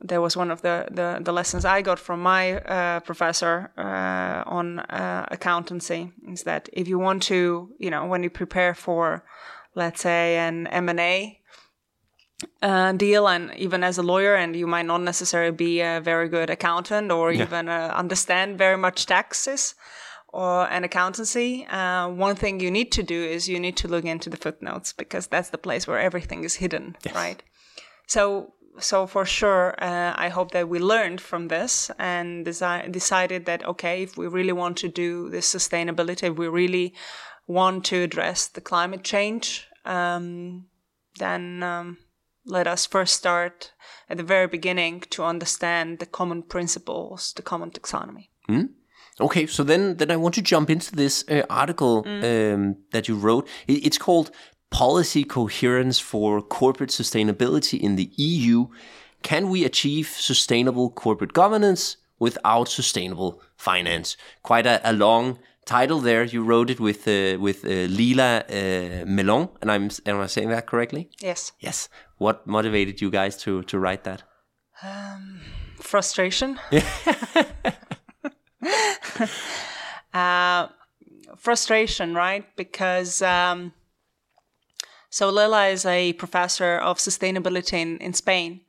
[0.00, 4.48] There was one of the, the, the lessons I got from my uh, professor uh,
[4.48, 9.24] on uh, accountancy is that if you want to, you know, when you prepare for,
[9.74, 11.40] let's say, an M&A
[12.62, 16.28] uh, deal and even as a lawyer and you might not necessarily be a very
[16.28, 17.42] good accountant or yeah.
[17.42, 19.74] even uh, understand very much taxes
[20.28, 24.04] or an accountancy, uh, one thing you need to do is you need to look
[24.04, 27.14] into the footnotes because that's the place where everything is hidden, yes.
[27.14, 27.42] right?
[28.06, 33.46] So, so for sure, uh, I hope that we learned from this and desi- decided
[33.46, 36.94] that okay, if we really want to do this sustainability, if we really
[37.46, 40.66] want to address the climate change, um,
[41.18, 41.98] then um,
[42.44, 43.72] let us first start
[44.08, 48.28] at the very beginning to understand the common principles, the common taxonomy.
[49.20, 53.16] Okay, so then then I want to jump into this uh, article um, that you
[53.16, 53.48] wrote.
[53.66, 54.30] It, it's called
[54.70, 58.66] "Policy Coherence for Corporate Sustainability in the EU:
[59.22, 66.22] Can we achieve sustainable corporate governance without sustainable finance?" Quite a, a long title there.
[66.22, 70.50] You wrote it with uh, with uh, Lela uh, Mélon, and I'm am I saying
[70.50, 71.10] that correctly?
[71.20, 71.52] Yes.
[71.58, 71.88] Yes.
[72.18, 74.22] What motivated you guys to to write that?
[75.80, 76.58] Frustration.
[80.14, 80.68] uh,
[81.36, 82.44] frustration, right?
[82.56, 83.72] Because um,
[85.10, 88.60] so Lela is a professor of sustainability in, in Spain,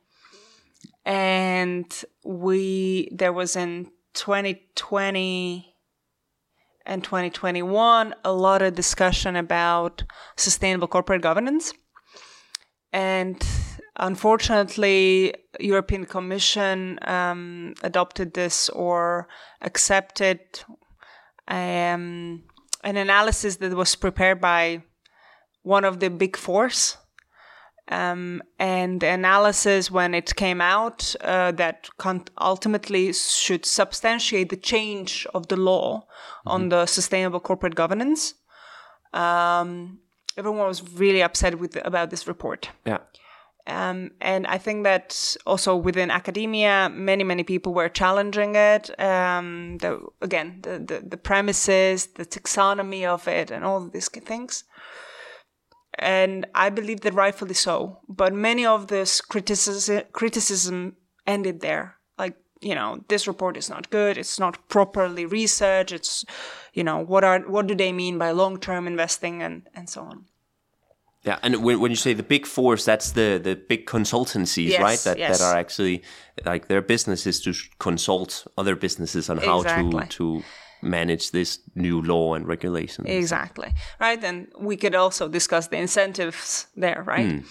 [1.04, 5.74] and we there was in 2020
[6.86, 10.02] and 2021 a lot of discussion about
[10.36, 11.72] sustainable corporate governance
[12.92, 13.46] and
[14.00, 19.28] unfortunately european commission um, adopted this or
[19.62, 20.40] accepted
[21.48, 22.42] um,
[22.82, 24.82] an analysis that was prepared by
[25.62, 26.96] one of the big fours
[27.90, 31.88] um, and the analysis when it came out uh, that
[32.40, 36.06] ultimately should substantiate the change of the law
[36.46, 38.34] on the sustainable corporate governance.
[39.12, 39.98] Um,
[40.36, 42.70] everyone was really upset with about this report.
[42.86, 42.98] Yeah.
[43.70, 48.98] Um, and I think that also within academia, many, many people were challenging it.
[49.00, 54.64] Um, the, again, the, the, the premises, the taxonomy of it, and all these things.
[55.98, 58.00] And I believe that rightfully so.
[58.08, 61.96] But many of this criticism, criticism ended there.
[62.18, 64.18] Like, you know, this report is not good.
[64.18, 65.92] It's not properly researched.
[65.92, 66.24] It's,
[66.74, 70.02] you know, what are what do they mean by long term investing and, and so
[70.02, 70.24] on.
[71.24, 74.80] Yeah, and when, when you say the big fours, that's the, the big consultancies, Yes,
[74.80, 74.98] right?
[75.00, 75.38] That yes.
[75.38, 76.02] that are actually
[76.46, 80.00] like their business is to consult other businesses on how Exactly.
[80.00, 80.42] to to
[80.82, 83.06] manage this new law and regulation.
[83.06, 83.74] Exactly.
[84.00, 84.24] Right.
[84.24, 87.42] And we could also discuss the incentives there, right?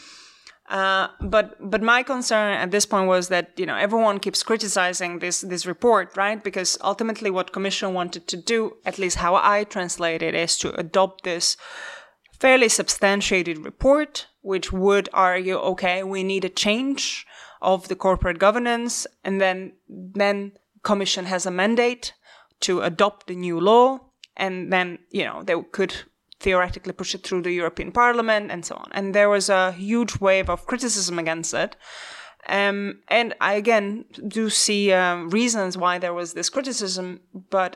[0.70, 5.20] Uh, but but my concern at this point was that you know everyone keeps criticizing
[5.20, 6.44] this this report, right?
[6.44, 10.74] Because ultimately, what Commission wanted to do, at least how I translate it, is to
[10.80, 11.58] adopt this
[12.40, 17.26] fairly substantiated report, which would argue, okay, we need a change
[17.62, 22.14] of the corporate governance, and then then Commission has a mandate
[22.62, 24.00] to adopt the new law,
[24.38, 25.94] and then you know they could
[26.40, 28.90] theoretically push it through the European Parliament and so on.
[28.94, 31.76] And there was a huge wave of criticism against it.
[32.48, 37.76] Um, and I again do see um, reasons why there was this criticism, but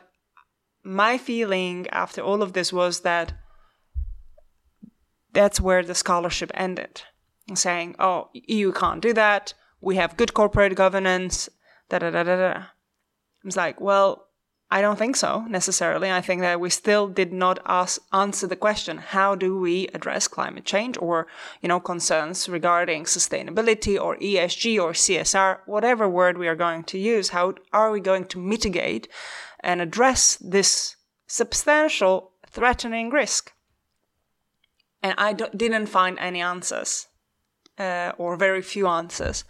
[0.82, 3.34] my feeling after all of this was that
[5.34, 7.02] that's where the scholarship ended,
[7.54, 9.54] saying, "Oh, you can't do that.
[9.80, 11.48] We have good corporate governance."
[11.90, 12.62] Da da da da da.
[13.44, 14.28] It's like, well,
[14.70, 16.10] I don't think so necessarily.
[16.10, 20.26] I think that we still did not ask, answer the question: How do we address
[20.26, 21.26] climate change, or
[21.60, 26.98] you know, concerns regarding sustainability, or ESG, or CSR, whatever word we are going to
[26.98, 27.28] use?
[27.28, 29.08] How are we going to mitigate
[29.60, 33.52] and address this substantial threatening risk?
[35.04, 37.08] And I d- didn't find any answers,
[37.78, 39.44] uh, or very few answers.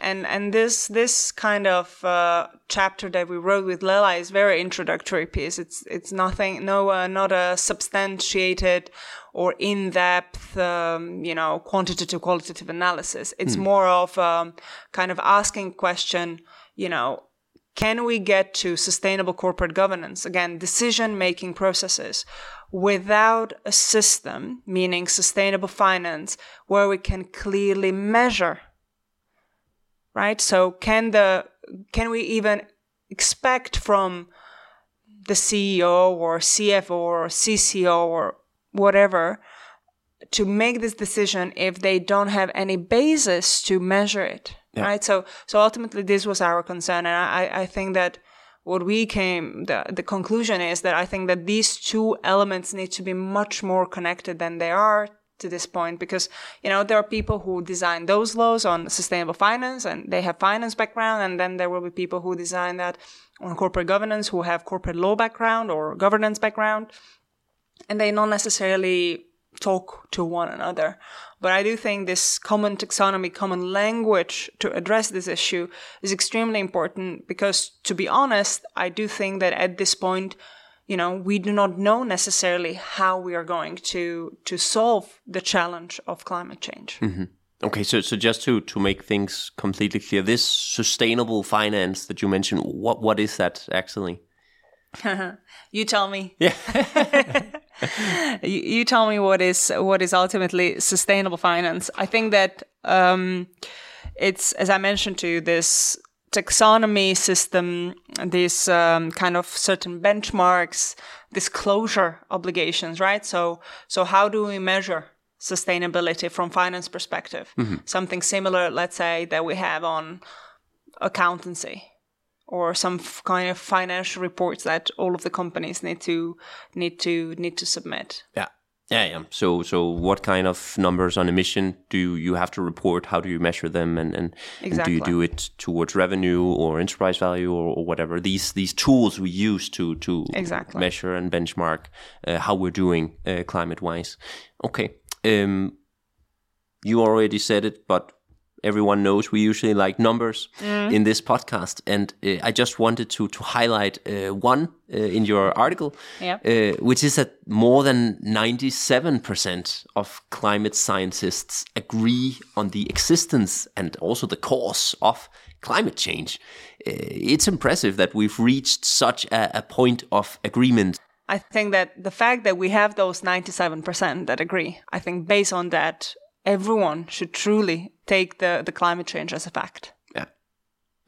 [0.00, 4.60] And and this this kind of uh, chapter that we wrote with Lela is very
[4.60, 5.62] introductory piece.
[5.62, 8.90] It's it's nothing, no, uh, not a substantiated
[9.32, 13.32] or in depth, um, you know, quantitative qualitative analysis.
[13.38, 14.54] It's more of um,
[14.92, 16.40] kind of asking question,
[16.74, 17.22] you know.
[17.76, 20.24] Can we get to sustainable corporate governance?
[20.24, 22.24] Again, decision making processes
[22.70, 28.60] without a system, meaning sustainable finance, where we can clearly measure.
[30.14, 30.40] Right?
[30.40, 31.46] So can the
[31.92, 32.62] can we even
[33.10, 34.28] expect from
[35.26, 38.36] the CEO or CFO or CCO or
[38.72, 39.40] whatever
[40.30, 45.24] to make this decision if they don't have any basis to measure it right so
[45.46, 48.18] so ultimately this was our concern and i i think that
[48.66, 52.90] what we came the the conclusion is that i think that these two elements need
[52.98, 56.28] to be much more connected than they are to this point because
[56.62, 60.38] you know there are people who design those laws on sustainable finance and they have
[60.38, 62.98] finance background and then there will be people who design that
[63.40, 66.86] on corporate governance who have corporate law background or governance background
[67.88, 69.26] and they not necessarily
[69.60, 70.98] talk to one another.
[71.40, 75.68] But I do think this common taxonomy, common language to address this issue
[76.02, 80.36] is extremely important because, to be honest, I do think that at this point,
[80.86, 85.40] you know, we do not know necessarily how we are going to to solve the
[85.40, 86.98] challenge of climate change.
[87.00, 87.24] Mm-hmm.
[87.64, 92.28] Okay, so so just to to make things completely clear, this sustainable finance that you
[92.28, 94.20] mentioned, what what is that actually?
[95.70, 96.34] you tell me.
[96.38, 96.54] Yeah.
[98.42, 101.90] you, you tell me what is what is ultimately sustainable finance.
[101.96, 103.48] I think that um,
[104.16, 105.98] it's as I mentioned to you, this
[106.32, 110.94] taxonomy system, these um, kind of certain benchmarks,
[111.32, 113.24] disclosure obligations, right?
[113.24, 115.04] So so how do we measure
[115.40, 117.52] sustainability from finance perspective?
[117.84, 120.20] Something similar, let's say, that we have on
[121.00, 121.84] accountancy
[122.48, 126.36] or some f- kind of financial reports that all of the companies need to
[126.74, 128.24] need to need to submit.
[128.36, 128.48] Yeah.
[128.88, 129.22] Yeah, yeah.
[129.30, 133.06] So, so what kind of numbers on emission do you have to report?
[133.06, 136.78] How do you measure them, and and, and do you do it towards revenue or
[136.78, 138.20] enterprise value or, or whatever?
[138.20, 140.78] These these tools we use to to Exactly.
[140.78, 141.86] measure and benchmark
[142.28, 144.16] uh, how we're doing uh, climate wise.
[144.62, 144.94] Okay.
[145.24, 145.78] Um,
[146.84, 148.12] you already said it, but
[148.64, 153.28] everyone knows we usually like numbers in this podcast, and uh, I just wanted to
[153.28, 156.40] to highlight uh, one uh, in your article, Yep.
[156.46, 162.86] uh, which is that more than ninety seven percent of climate scientists agree on the
[162.90, 165.28] existence and also the cause of
[165.60, 166.38] climate change.
[166.86, 166.92] Uh,
[167.32, 170.98] it's impressive that we've reached such a, a point of agreement.
[171.28, 175.52] I think that the fact that we have those 97% that agree, I think based
[175.52, 176.14] on that,
[176.46, 179.92] everyone should truly take the, the climate change as a fact.
[180.14, 180.26] Yeah,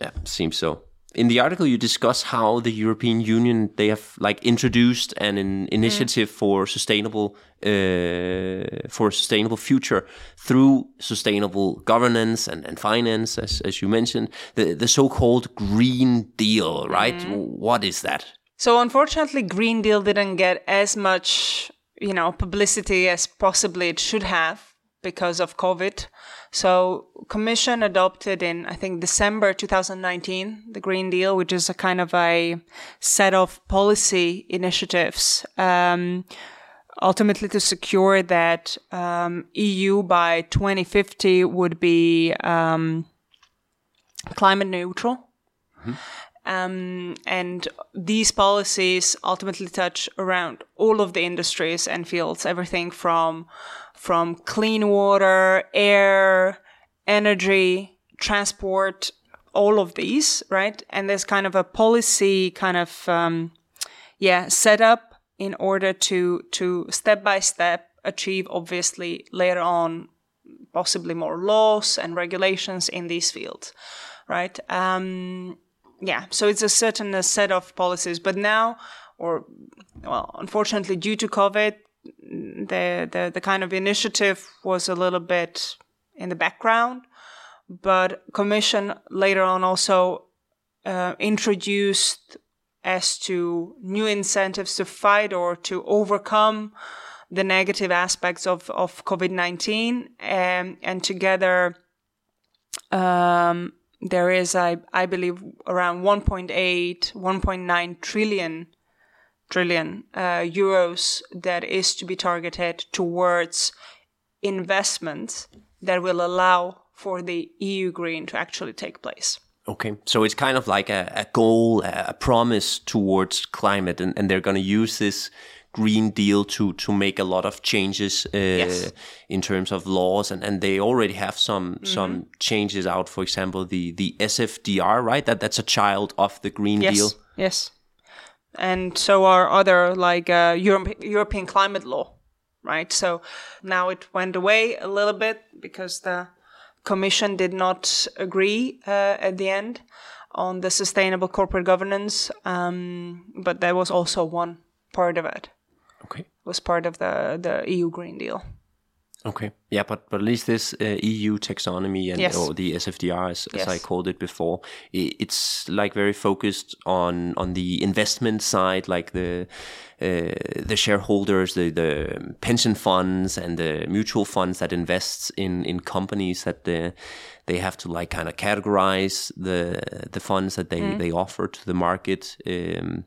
[0.01, 0.83] yeah, seems so.
[1.15, 5.67] In the article, you discuss how the European Union they have like introduced an, an
[5.73, 13.63] initiative for sustainable uh, for a sustainable future through sustainable governance and, and finance, as
[13.63, 17.27] as you mentioned, the the so called Green Deal, right?
[17.29, 18.27] What is that?
[18.59, 24.25] So unfortunately, Green Deal didn't get as much, you know, publicity as possibly it should
[24.25, 24.68] have
[25.03, 26.07] because of COVID.
[26.51, 32.01] So Commission adopted in, I think, December 2019, the Green Deal, which is a kind
[32.01, 32.57] of a
[33.01, 36.25] set of policy initiatives, um,
[37.01, 43.07] ultimately to secure that um, EU by 2050 would be um,
[44.35, 45.29] climate neutral.
[46.45, 53.47] Um, and these policies ultimately touch around all of the industries and fields, everything from
[53.99, 56.59] from clean water, air,
[57.07, 59.11] energy, transport,
[59.53, 60.83] all of these, right?
[60.91, 63.53] And there's kind of a policy kind of um,
[64.19, 70.09] yeah set up in order to to step by step achieve obviously later on
[70.73, 73.73] possibly more laws and regulations in these fields
[74.29, 75.57] right um
[76.01, 78.77] yeah so it's a certain set of policies but now
[79.19, 79.45] or
[80.05, 81.75] well unfortunately due to covid
[82.69, 85.77] the the, the kind of initiative was a little bit
[86.15, 87.03] in the background
[87.69, 90.25] but commission later on also
[90.87, 92.37] uh, introduced
[92.85, 96.73] as to new incentives to fight or to overcome
[97.31, 101.75] the negative aspects of, of COVID-19 um, and together
[102.91, 108.67] um, there is I, I believe around 1.8 1.9 trillion
[109.49, 113.73] trillion uh, euros that is to be targeted towards
[114.43, 115.49] investments
[115.83, 119.41] that will allow for the EU green to actually take place.
[119.69, 124.31] Okay, so it's kind of like a, a goal, a, promise towards climate, and, and
[124.31, 125.31] they're going to use this
[125.73, 128.93] Green Deal to to make a lot of changes uh, Yes.
[129.29, 133.09] in terms of laws, and, and they already have some some changes out.
[133.09, 135.27] For example, the the SFDR, right?
[135.27, 136.95] That that's a child of the Green Yes.
[136.95, 137.11] Deal.
[137.37, 137.71] Yes.
[138.55, 142.15] And so are other like uh, Europe, European climate law,
[142.63, 142.93] right?
[142.93, 143.21] So
[143.63, 146.29] now it went away a little bit because the
[146.85, 149.83] Commission did not agree uh, at the end
[150.33, 154.59] on the sustainable corporate governance, um, but that was also one
[154.93, 155.51] part of it.
[156.05, 156.25] Okay.
[156.45, 158.43] Was part of the the EU Green Deal.
[159.27, 159.51] Okay.
[159.71, 162.37] Yeah, but but at least this uh, EU taxonomy and Yes.
[162.37, 164.61] or the SFDR, as, as I called it before,
[164.93, 169.47] it's like very focused on on the investment side, like the
[170.01, 175.81] uh, the shareholders, the the pension funds and the mutual funds that invests in in
[175.81, 176.93] companies that the,
[177.47, 179.81] they have to like kind of categorize the
[180.13, 182.37] the funds that they they offer to the market.
[182.47, 183.05] Um,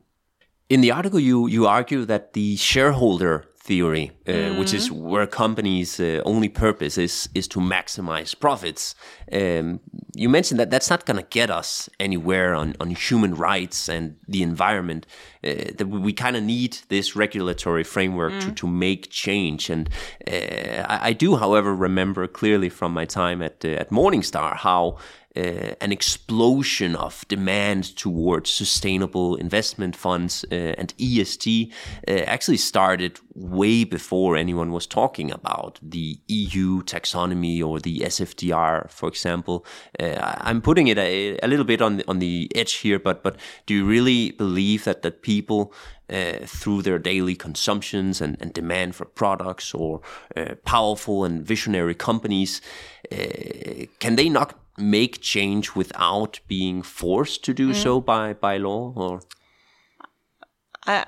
[0.68, 6.00] in the article, you you argue that the shareholder theory, uh, which is where companies'
[6.00, 8.94] uh, only purpose is is to maximize profits.
[9.32, 9.80] Um,
[10.14, 14.16] you mentioned that that's not going to get us anywhere on on human rights and
[14.26, 15.06] the environment.
[15.44, 19.70] Uh, that we kind of need this regulatory framework to, to make change.
[19.70, 19.88] And
[20.26, 24.98] uh, I, I do, however, remember clearly from my time at uh, at Morningstar how
[25.34, 31.72] uh, an explosion of demand towards sustainable investment funds uh, and ESG
[32.06, 38.90] uh, actually started way before anyone was talking about the EU taxonomy or the SFDR,
[38.90, 39.64] for example.
[39.98, 43.22] Uh, I'm putting it a, a, little bit on the, on the edge here, but
[43.22, 45.72] but do you really believe that that people
[46.10, 50.00] uh, through their daily consumptions and, and demand for products or
[50.36, 52.60] uh, powerful and visionary companies,
[53.10, 57.74] uh, can they not make change without being forced to do mm.
[57.74, 59.20] so by, by law or?
[60.84, 61.04] I,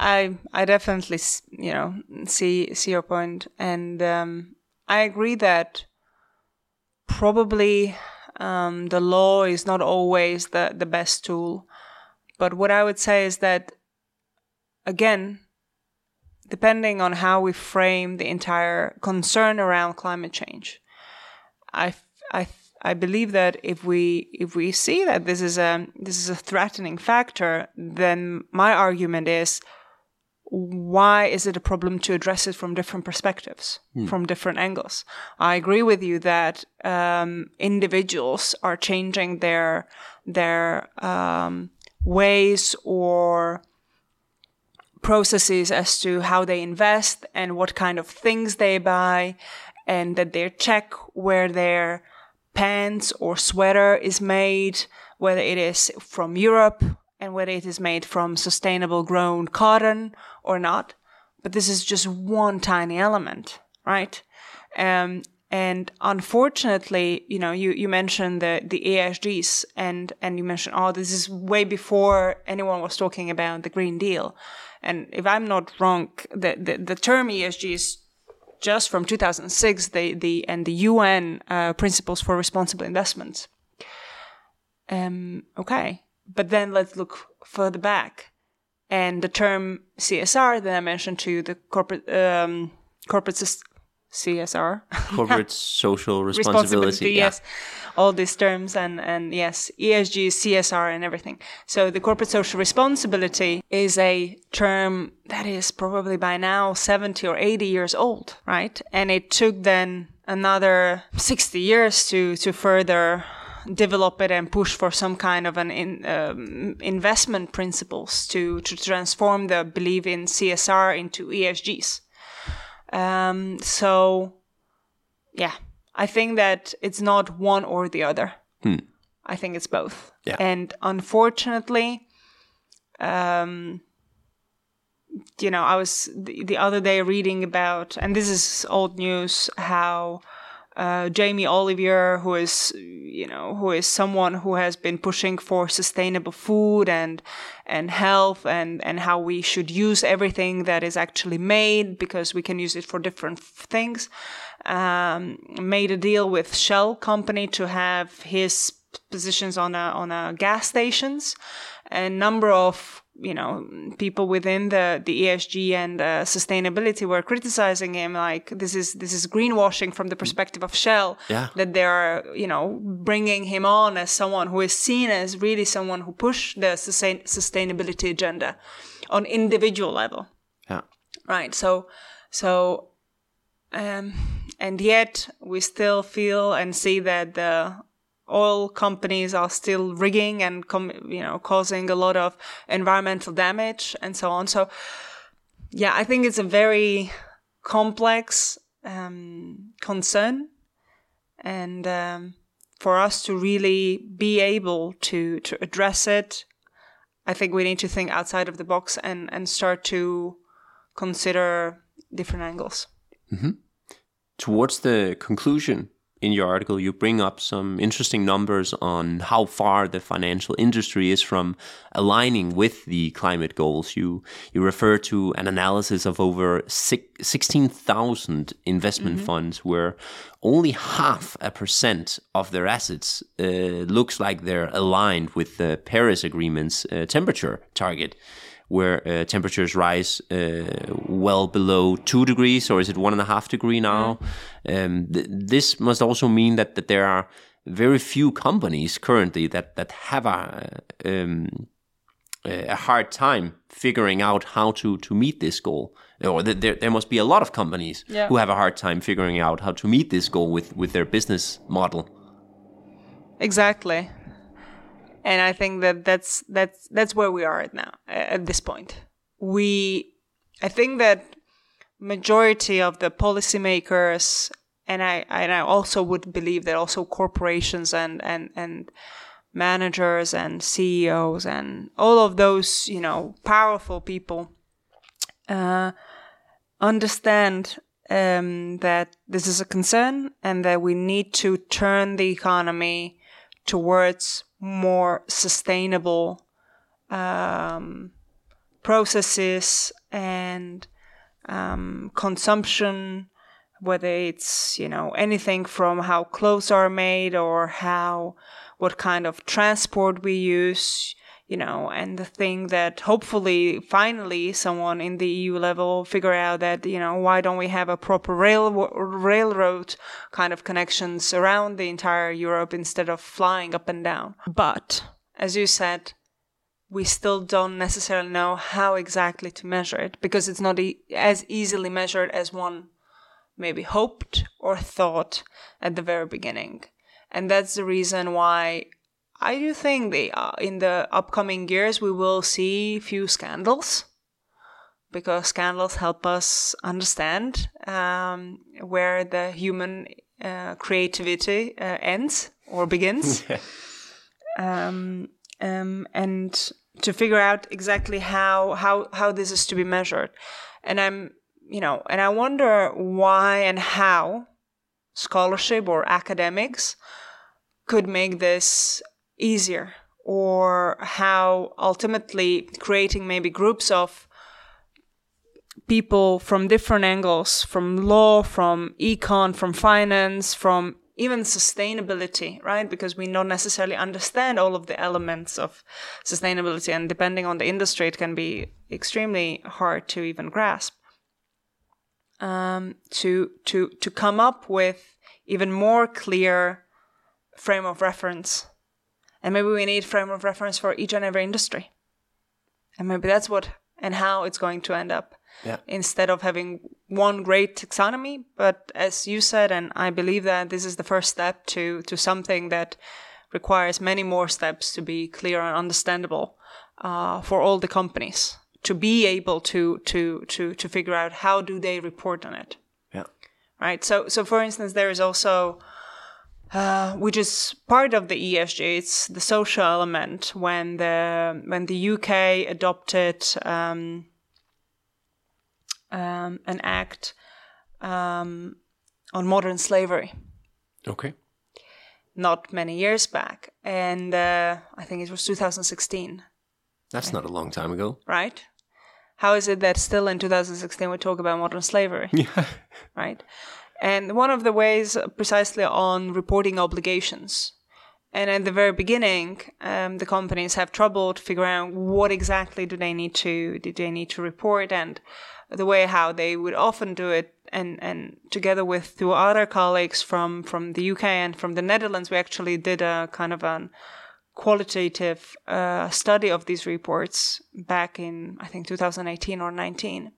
[0.52, 1.18] I, I definitely
[1.50, 1.94] you know
[2.26, 4.54] see see your point, and um,
[4.86, 5.86] I agree that
[7.06, 7.96] probably
[8.38, 11.66] um, the law is not always the the best tool.
[12.38, 13.72] But what I would say is that
[14.86, 15.40] again,
[16.48, 20.80] depending on how we frame the entire concern around climate change,
[21.72, 21.94] I
[22.32, 22.46] I
[22.82, 26.36] I believe that if we if we see that this is a this is a
[26.36, 29.60] threatening factor, then my argument is
[30.50, 34.06] why is it a problem to address it from different perspectives, hmm.
[34.06, 35.04] from different angles?
[35.38, 39.88] I agree with you that um, individuals are changing their
[40.26, 41.70] their um,
[42.04, 43.62] ways or
[45.04, 49.36] processes as to how they invest and what kind of things they buy,
[49.86, 52.02] and that they check where their
[52.54, 54.86] pants or sweater is made,
[55.18, 56.82] whether it is from Europe
[57.20, 60.94] and whether it is made from sustainable grown cotton or not.
[61.42, 64.20] But this is just one tiny element, right?
[64.76, 70.74] Um, and unfortunately, you know, you, you mentioned the, the ESGs and, and you mentioned,
[70.76, 74.34] oh, this is way before anyone was talking about the Green Deal.
[74.84, 77.98] And if I'm not wrong, the, the, the term ESG is
[78.60, 83.48] just from 2006, the, the and the UN uh, principles for responsible investments.
[84.88, 88.32] Um, okay, but then let's look further back,
[88.90, 92.70] and the term CSR that I mentioned to the corporate um,
[93.08, 93.36] corporate
[94.14, 94.82] CSR,
[95.16, 97.24] corporate social responsibility, responsibility yeah.
[97.24, 97.42] yes
[97.96, 101.38] all these terms and, and yes, ESG, CSR and everything.
[101.66, 107.36] So the corporate social responsibility is a term that is probably by now 70 or
[107.36, 108.80] 80 years old, right?
[108.92, 113.24] And it took then another 60 years to, to further
[113.72, 118.76] develop it and push for some kind of an in, um, investment principles to, to
[118.76, 122.00] transform the belief in CSR into ESGs.
[122.94, 124.34] Um, so,
[125.34, 125.52] yeah,
[125.94, 128.32] I think that it's not one or the other.
[128.62, 128.76] Hmm.
[129.26, 130.12] I think it's both.
[130.24, 130.36] Yeah.
[130.38, 132.06] And unfortunately,
[133.00, 133.80] um,
[135.40, 139.50] you know, I was the, the, other day reading about, and this is old news,
[139.56, 140.20] how
[140.76, 145.68] uh, Jamie Oliver, who is, you know, who is someone who has been pushing for
[145.68, 147.22] sustainable food and
[147.66, 152.42] and health, and and how we should use everything that is actually made because we
[152.42, 154.08] can use it for different things
[154.66, 158.72] um, made a deal with Shell company to have his
[159.10, 161.36] positions on a on a gas stations.
[161.90, 163.64] A number of you know
[163.98, 169.12] people within the the ESG and uh, sustainability were criticizing him like this is this
[169.12, 171.16] is greenwashing from the perspective of Shell.
[171.28, 171.48] Yeah.
[171.54, 175.64] that they are you know bringing him on as someone who is seen as really
[175.64, 178.56] someone who pushed the sustain- sustainability agenda
[179.10, 180.26] on individual level.
[180.68, 180.82] Yeah.
[181.28, 181.54] Right.
[181.54, 181.86] So
[182.30, 182.88] so
[183.72, 184.12] um
[184.58, 187.76] and yet we still feel and see that the
[188.30, 190.64] oil companies are still rigging and
[191.08, 192.36] you know causing a lot of
[192.68, 194.46] environmental damage and so on.
[194.46, 194.68] So
[195.74, 197.10] yeah i think it's a very
[197.62, 200.48] complex um, concern
[201.40, 202.34] and um,
[202.78, 206.44] for us to really be able to to address it
[207.26, 210.36] i think we need to think outside of the box and and start to
[210.96, 211.82] consider
[212.14, 212.86] different angles.
[213.32, 213.50] Mm-hmm.
[214.38, 215.90] Towards the conclusion
[216.24, 221.10] in your article, you bring up some interesting numbers on how far the financial industry
[221.10, 221.56] is from
[221.92, 223.96] aligning with the climate goals.
[223.96, 224.22] You
[224.52, 229.26] you refer to an analysis of over sixteen thousand investment mm-hmm.
[229.26, 229.96] funds, where
[230.42, 236.24] only half a percent of their assets uh, looks like they're aligned with the Paris
[236.24, 238.14] Agreement's uh, temperature target
[238.68, 243.24] where uh, temperatures rise uh, well below two degrees, or is it one and a
[243.26, 244.18] half degree now?
[244.66, 244.84] Mm.
[244.84, 247.26] Um, th this must also mean that, that there are
[247.66, 250.38] very few companies currently that that have a
[251.04, 251.48] um,
[252.44, 255.94] a hard time figuring out how to to meet this goal
[256.24, 258.28] or th- there there must be a lot of companies Yeah.
[258.28, 261.06] who have a hard time figuring out how to meet this goal with with their
[261.06, 262.08] business model
[263.40, 264.08] Exactly.
[265.24, 269.00] And I think that that's that's that's where we are at now at this point.
[269.40, 270.12] We
[270.62, 271.24] I think that
[271.98, 274.50] majority of the policymakers
[274.86, 278.90] and I and I also would believe that also corporations and and and
[279.54, 284.52] managers and CEOs and all of those, you know, powerful people
[285.48, 285.92] uh,
[286.80, 287.78] understand
[288.10, 293.18] um, that this is a concern and that we need to turn the economy
[293.66, 296.40] towards more sustainable
[297.10, 298.12] um,
[298.82, 300.86] processes and
[301.50, 303.28] um, consumption,
[303.82, 308.34] whether it's you know anything from how clothes are made or how
[308.78, 311.14] what kind of transport we use,
[311.46, 316.60] you know, and the thing that hopefully finally someone in the EU level figure out
[316.60, 319.94] that you know why don't we have a proper rail railroad
[320.30, 324.34] kind of connections around the entire Europe instead of flying up and down.
[324.46, 325.04] But
[325.36, 326.14] as you said,
[326.88, 331.44] we still don't necessarily know how exactly to measure it because it's not e- as
[331.48, 332.88] easily measured as one
[333.56, 335.42] maybe hoped or thought
[335.80, 336.84] at the very beginning.
[337.30, 338.86] And that's the reason why
[339.44, 344.06] I do think the, uh, in the upcoming years we will see few scandals
[345.12, 350.06] because scandals help us understand um, where the human
[350.42, 353.44] uh, creativity uh, ends or begins.
[354.58, 355.28] um,
[355.60, 356.72] um, and
[357.02, 360.30] to figure out exactly how how how this is to be measured
[360.84, 361.30] and i'm
[361.68, 364.46] you know and i wonder why and how
[365.14, 366.96] scholarship or academics
[367.86, 369.02] could make this
[369.52, 374.26] easier or how ultimately creating maybe groups of
[375.86, 382.88] people from different angles from law from econ from finance from even sustainability, right?
[382.90, 385.84] Because we don't necessarily understand all of the elements of
[386.24, 390.94] sustainability, and depending on the industry, it can be extremely hard to even grasp.
[392.40, 395.16] Um, to to to come up with
[395.46, 396.84] even more clear
[397.56, 398.66] frame of reference,
[399.44, 401.92] and maybe we need frame of reference for each and every industry,
[402.98, 403.68] and maybe that's what
[403.98, 405.34] and how it's going to end up
[405.64, 408.44] yeah instead of having one great taxonomy.
[408.56, 412.16] But as you said, and I believe that this is the first step to, to
[412.16, 412.96] something that
[413.52, 416.56] requires many more steps to be clear and understandable
[416.98, 421.60] uh, for all the companies to be able to, to, to, to figure out how
[421.60, 422.76] do they report on it.
[423.12, 423.24] yeah
[423.80, 424.04] Right.
[424.04, 425.78] So, so for instance, there is also,
[426.74, 428.98] uh, which is part of the ESG.
[428.98, 434.26] It's the social element when the when the UK adopted um,
[436.10, 437.34] um, an act
[438.00, 438.76] um,
[439.32, 440.32] on modern slavery
[441.06, 441.34] okay
[442.36, 446.42] not many years back, and uh, I think it was 2016,
[447.12, 448.64] that's not a long time ago right?
[449.36, 452.28] How is it that still in 2016 we talk about modern slavery?
[452.32, 452.64] yeah
[453.16, 453.42] right?
[454.04, 457.72] And one of the ways precisely on reporting obligations.
[458.34, 462.84] And at the very beginning, um, the companies have trouble to figure out what exactly
[462.84, 465.22] do they need to do they need to report, and
[465.70, 467.54] the way how they would often do it.
[467.72, 472.30] And, and together with two other colleagues from, from the UK and from the Netherlands,
[472.30, 473.88] we actually did a kind of an
[474.54, 480.32] qualitative uh, study of these reports back in I think 2018 or 19.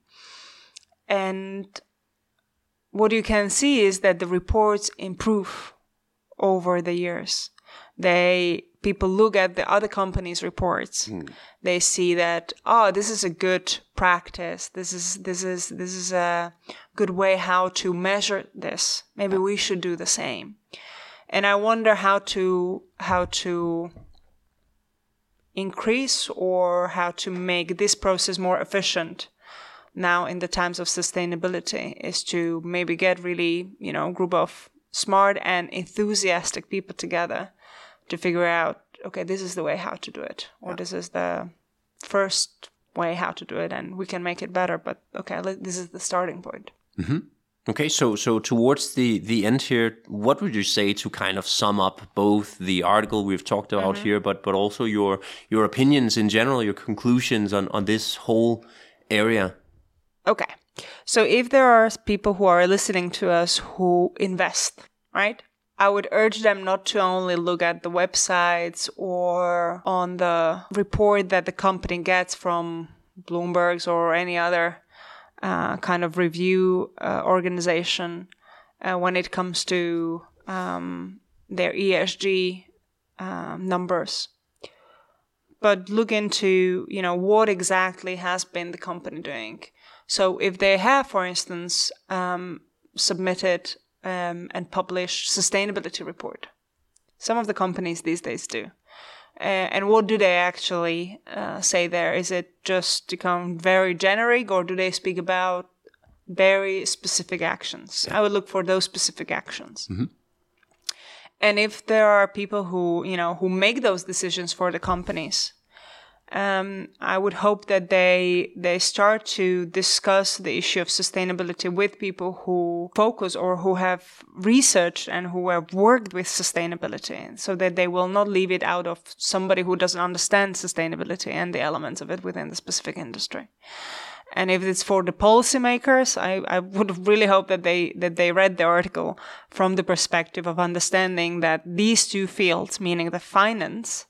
[1.08, 1.80] And
[2.97, 5.74] what you can see is that the reports improve
[6.38, 7.51] over the years.
[7.99, 11.07] They people look at the other companies' reports.
[11.07, 11.22] Hmm.
[11.62, 14.68] They see that oh, this is a good practice.
[14.68, 16.55] This is this is this is a
[16.94, 19.03] good way how to measure this.
[19.14, 20.57] Maybe we should do the same.
[21.28, 23.90] And I wonder how to how to
[25.55, 29.28] increase or how to make this process more efficient
[29.97, 34.34] now in the times of sustainability is to maybe get really, you know, a group
[34.34, 37.51] of smart and enthusiastic people together
[38.09, 41.09] to figure out, okay, this is the way how to do it, or this is
[41.09, 41.49] the
[42.05, 44.78] first way how to do it, and we can make it better.
[44.78, 46.70] But okay, this is the starting point.
[46.99, 47.18] Mm-hmm.
[47.68, 51.47] Okay, so so towards the the end here, what would you say to kind of
[51.47, 54.05] sum up both the article we've talked about mm-hmm.
[54.05, 55.20] here, but but also your
[55.51, 58.64] your opinions in general, your conclusions on on this whole
[59.11, 59.55] area?
[60.27, 60.47] Okay.
[61.05, 64.81] So if there are people who are listening to us who invest,
[65.14, 65.43] right?
[65.79, 71.29] I would urge them not to only look at the websites or on the report
[71.29, 72.89] that the company gets from
[73.22, 74.79] Bloomberg's or any other
[75.43, 78.29] uh, kind of review uh, organization
[78.81, 81.20] uh, when it comes to um,
[81.51, 82.64] their ESG
[83.18, 84.29] um, numbers.
[85.61, 89.62] But look into, you know, what exactly has been the company doing.
[90.07, 92.61] So if they have, for instance, um,
[92.96, 96.46] submitted um, and published sustainability report,
[97.18, 98.70] some of the companies these days do.
[99.38, 102.14] Uh, and what do they actually uh, say there?
[102.14, 105.68] Is it just become very generic, or do they speak about
[106.26, 108.07] very specific actions?
[108.09, 108.18] Yeah.
[108.18, 109.88] I would look for those specific actions.
[109.90, 110.04] Mm-hmm.
[111.40, 115.52] And if there are people who you know who make those decisions for the companies,
[116.33, 122.01] um, I would hope that they they start to discuss the issue of sustainability with
[122.01, 127.77] people who focus or who have researched and who have worked with sustainability, so that
[127.77, 132.01] they will not leave it out of somebody who doesn't understand sustainability and the elements
[132.01, 133.49] of it within the specific industry.
[134.33, 138.33] And if it's for the policymakers, I, I would really hope that they that they
[138.33, 139.16] read the article
[139.49, 144.07] from the perspective of understanding that these two fields, meaning the finance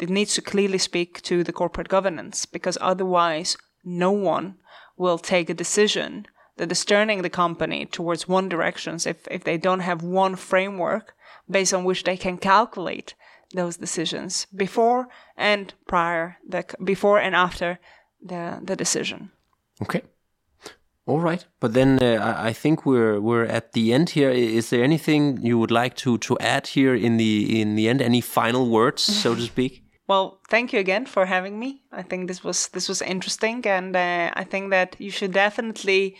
[0.00, 4.56] it needs to clearly speak to the corporate governance because otherwise no one
[4.96, 6.26] will take a decision
[6.56, 11.14] that is turning the company towards one direction if, if they don't have one framework
[11.50, 13.14] based on which they can calculate
[13.52, 17.78] those decisions before and prior the before and after
[18.20, 19.30] the the decision.
[19.82, 20.02] Okay.
[21.06, 21.44] All right.
[21.60, 24.30] But then uh, i think we're we're at the end here.
[24.30, 28.00] Is there anything you would like to to add here in the in the end?
[28.00, 31.82] Any final words so to speak well, thank you again for having me.
[31.90, 36.16] I think this was this was interesting, and uh, I think that you should definitely,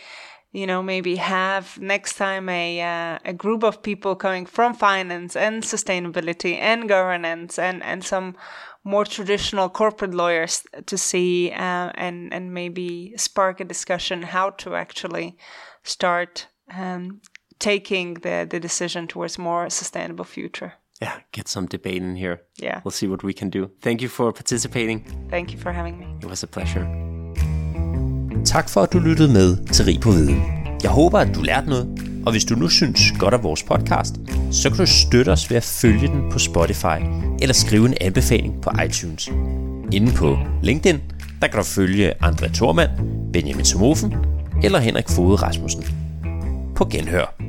[0.53, 5.37] you know, maybe have next time a uh, a group of people coming from finance
[5.37, 8.37] and sustainability and governance and and some
[8.85, 14.75] more traditional corporate lawyers to see uh, and and maybe spark a discussion how to
[14.75, 15.37] actually
[15.83, 17.21] start um,
[17.59, 20.73] taking the the decision towards more sustainable future
[21.03, 22.37] yeah, get some debate in here.
[22.63, 22.81] Yeah.
[22.85, 23.69] We'll see what we can do.
[23.83, 25.05] Thank you for participating.
[25.31, 26.07] Thank you for having me.
[26.23, 26.87] It was a pleasure.
[28.45, 30.43] Tak for, at du lyttede med til Rig på Viden.
[30.83, 31.87] Jeg håber, at du lærte noget,
[32.27, 34.15] og hvis du nu synes godt af vores podcast,
[34.51, 36.99] så kan du støtte os ved at følge den på Spotify
[37.43, 39.29] eller skrive en anbefaling på iTunes.
[39.93, 41.01] Inde på LinkedIn,
[41.41, 42.91] der kan du følge André Thormand,
[43.33, 44.15] Benjamin Somofen
[44.63, 45.85] eller Henrik Fode Rasmussen.
[46.77, 47.44] På genhør.